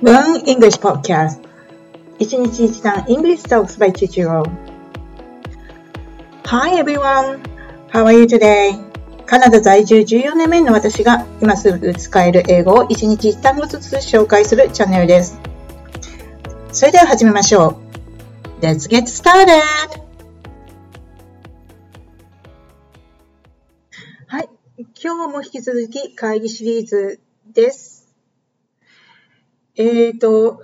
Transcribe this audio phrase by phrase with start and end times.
[0.00, 1.40] Learn English Podcast
[2.20, 4.48] 一日一単 English Talks by Chichiro
[6.44, 7.40] Hi everyone!
[7.90, 8.78] How are you today?
[9.26, 15.36] カナダ在住14年目の私が今すぐ使える英語を一日一単語ずつ紹介するチャンネルです。
[16.72, 17.80] それでは始めましょ
[18.60, 18.64] う。
[18.64, 19.48] Let's get started!
[24.28, 24.48] はい。
[25.02, 27.20] 今日も引き続き会議シリーズ
[27.52, 27.97] です。
[29.78, 30.60] えっ、ー、と、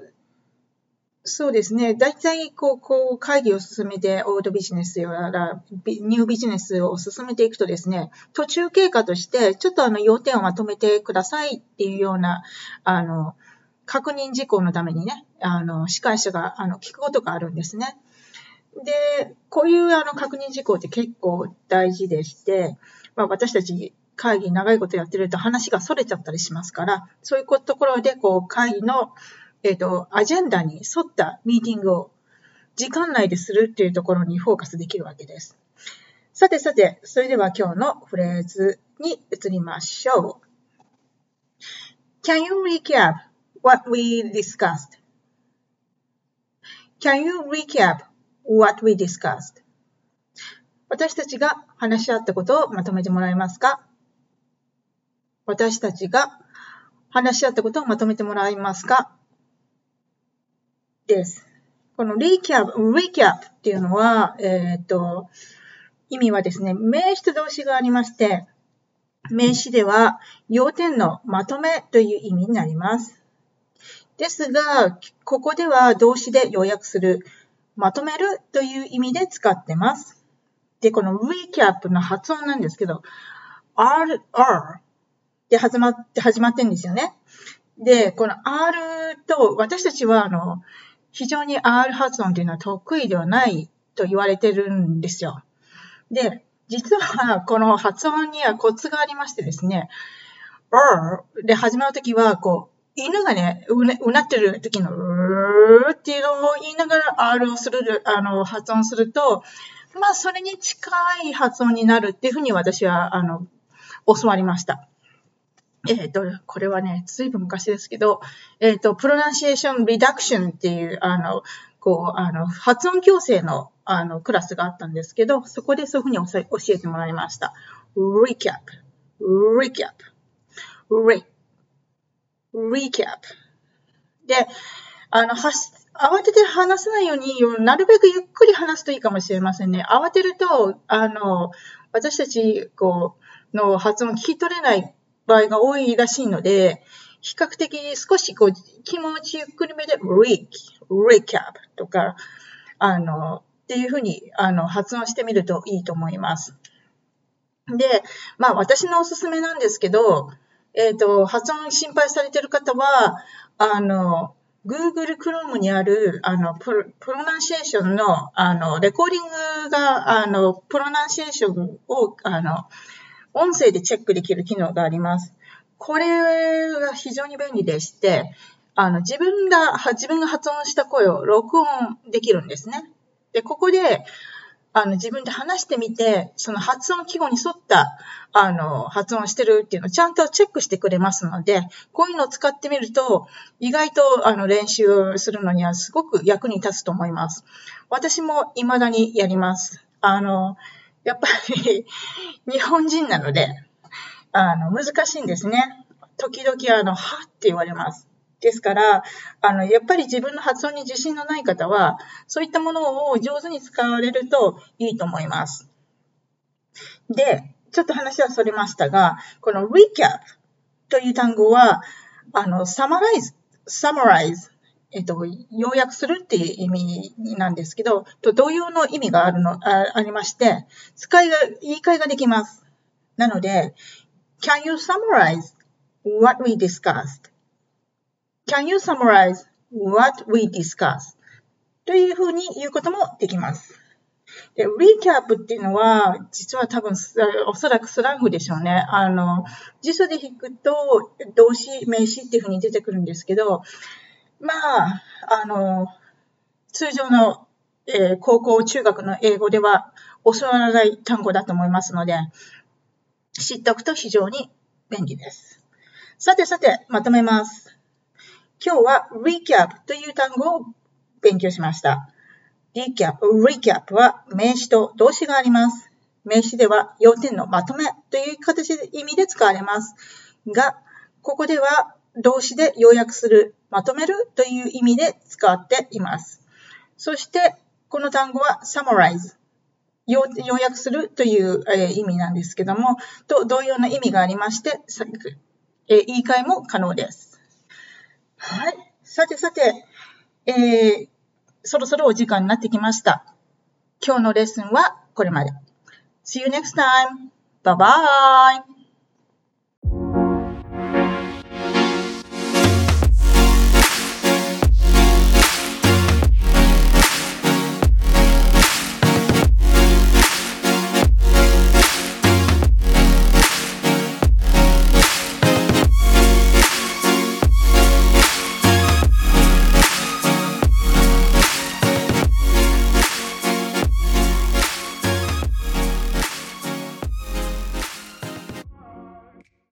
[1.23, 1.95] そうですね。
[1.95, 12.43] 大体、こう、こう、会議を進めて、オールドビジネスやら、ニュービジネスを進めていくとですね、途中経過として、ちょっとあの、要点をまとめてくださいっていうような、
[12.83, 13.37] あの、
[13.87, 17.97] 確認事項のためにね、あの、司会者が、あの、聞くことがあるんですね。
[18.85, 22.77] で、こういうあの確認事項って結構大事でして、
[23.15, 29.13] まあ、私たち会議長いことやってると話が逸れちゃったりしますから、そういうところで、こう、会議の、
[29.63, 32.11] えっ、ー、と、アジェンダに沿ったミーティングを
[32.77, 35.57] 時間内でするっていうところにフォーカスできるわけです。
[36.33, 40.45] さてさて、それでは今日のフレーズに移りましょう。
[42.27, 43.15] Can you recap
[43.63, 44.99] what we discussed?
[47.01, 47.99] Can you recap
[48.45, 49.63] what we discussed?
[50.89, 53.81] 私たちが話し合ったことをまとめてもらえますか？
[55.47, 56.39] 私たちが
[57.11, 59.11] 話し合ったことをまとめてもらえますか？
[61.07, 61.47] です。
[61.97, 65.29] この recap, recap っていうのは、えっ、ー、と、
[66.09, 68.47] 意味はですね、名詞と動詞がありまして、
[69.31, 73.23] 名詞では要点のまとめという意味になります。
[74.17, 77.21] ですが、ここでは動詞で要約する、
[77.77, 80.25] まとめるという意味で使ってます。
[80.81, 83.03] で、この recap の発音なんですけど、
[83.77, 84.81] r, r
[85.55, 87.15] で始まって、始まってんですよね。
[87.79, 90.63] で、この R と、私たちは、あの、
[91.13, 95.45] 非常に R 発音というのは得意ではないと言われてるんですよ。
[96.11, 99.89] で、実は、この発音にはコツがありましてですね、
[100.73, 109.45] R で始まるときは、こう、犬がね、うなうなってる時の、うーっていうのを言いながら R をする、あの、発音すると、
[110.01, 110.91] まあ、それに近
[111.27, 113.47] い発音になるっていうふうに私は、あの、
[114.07, 114.89] 教わりました。
[115.89, 118.21] えっ、ー、と、これはね、ずいぶん昔ですけど、
[118.61, 121.43] えっ、ー、と、プロナンシエーションリダクションっていう、あの、
[121.79, 127.53] こう、あの、発音矯正の、あの、クラスがあったんですけど、そこでそういうふうに教えてもらいました。
[127.97, 128.61] recap,
[129.21, 129.93] recap,
[130.91, 131.25] re,
[132.55, 133.05] recap.
[134.27, 134.35] で、
[135.11, 137.35] あの、はし、慌てて話さないように、
[137.65, 139.85] なるべくゆっくり話すといいかもしれませんね。
[139.89, 141.53] 慌てると、あの、
[141.93, 143.17] 私たち、こ
[143.53, 144.95] う、の発音聞き取れない
[145.27, 146.83] 場合が多いらしいので、
[147.21, 148.53] 比較的少しこう
[148.85, 150.47] 気持ちゆっくりめで re,
[150.91, 152.17] recap とか、
[152.79, 156.55] あの、っていうふうにあの発音してみるといいと思います。
[157.67, 158.03] で、
[158.37, 160.31] まあ私のおすすめなんですけど、
[160.75, 163.17] えっ、ー、と、発音心配されてる方は、
[163.59, 164.35] あの、
[164.67, 172.65] Google Chrome にある、あの、プロプロナンシエーションの、あの、レコーディングが、あの、プロナンシエーションを、あの、
[173.35, 175.33] 音声でチェックできる機能があります。
[175.79, 178.35] これが非常に便利でして、
[178.75, 181.67] あの、自分が、自分が発音した声を録音
[182.11, 182.91] できるんですね。
[183.33, 184.05] で、ここで、
[184.73, 187.97] あの、自分で話してみて、その発音記号に沿った、
[188.33, 191.63] あの、発音してるっていうのをちゃんとチェックしてくれますので、
[191.93, 193.29] こういうのを使ってみると、
[193.61, 197.45] 意外と、あの、練習するのにはすごく役に立つと思います。
[197.89, 199.85] 私も未だにやります。
[200.01, 200.57] あの、
[201.05, 201.29] やっぱ
[201.67, 201.87] り
[202.51, 203.49] 日本人なので、
[204.33, 205.87] あの、難しいんですね。
[206.17, 208.09] 時々、あの、はって言われます。
[208.41, 209.03] ですから、
[209.41, 215.69] あの、やっぱり自分の発音に自信のない方は、そういったものを上手に使われるといいと思います。
[217.09, 220.21] で、ちょっと話はそれましたが、この recap
[220.89, 221.83] という単語は、
[222.33, 223.35] あの、summarize,
[223.67, 224.54] summarize
[224.95, 229.59] えっと、要約するっていう意味なんですけど、と同様の意味があるの、あ
[229.95, 232.65] ありまして、使いが、言い換えができます。
[233.17, 233.75] なので、
[234.41, 235.57] can you summarize
[236.05, 241.17] what we discussed?can you summarize what we discussed?
[241.87, 243.81] というふうに言うこともできます。
[244.55, 246.95] で、recap っていうのは、実は多分、
[247.47, 248.87] おそらくスラングでしょうね。
[248.89, 249.45] あの、
[249.83, 253.63] 辞書で引くと、動詞、名詞っていうふうに出てくるんですけど、
[254.41, 255.03] まあ、
[255.43, 255.89] あの、
[256.73, 257.47] 通常の、
[257.87, 259.93] えー、高校、中学の英語では
[260.25, 262.15] 教わらない単語だと思いますので、
[263.33, 264.51] 知っておくと非常に
[264.91, 265.61] 便利です。
[266.19, 267.77] さてさて、まとめます。
[268.65, 270.65] 今日は recap という単語を
[271.21, 272.09] 勉強しました。
[272.75, 275.91] recap, recap は名詞と動詞があります。
[276.25, 279.95] 名詞では要点のまとめという形で意味で使われます。
[280.47, 280.79] が、
[281.23, 286.43] ここでは動詞で要約する、まとめるという意味で使っています。
[286.97, 287.57] そして、
[287.89, 289.37] この単語は summarize。
[290.07, 290.27] 要
[290.59, 291.65] 約するという
[291.95, 292.97] 意味なんですけども、
[293.27, 294.81] と同様の意味がありまして、
[295.89, 297.41] 言い換えも可能です。
[298.37, 298.75] はい。
[299.03, 299.87] さてさて、
[300.47, 301.09] えー、
[301.63, 303.25] そろそろお時間になってきました。
[304.05, 305.51] 今日のレッスンはこれまで。
[306.25, 307.31] See you next time.
[307.63, 308.84] Bye bye.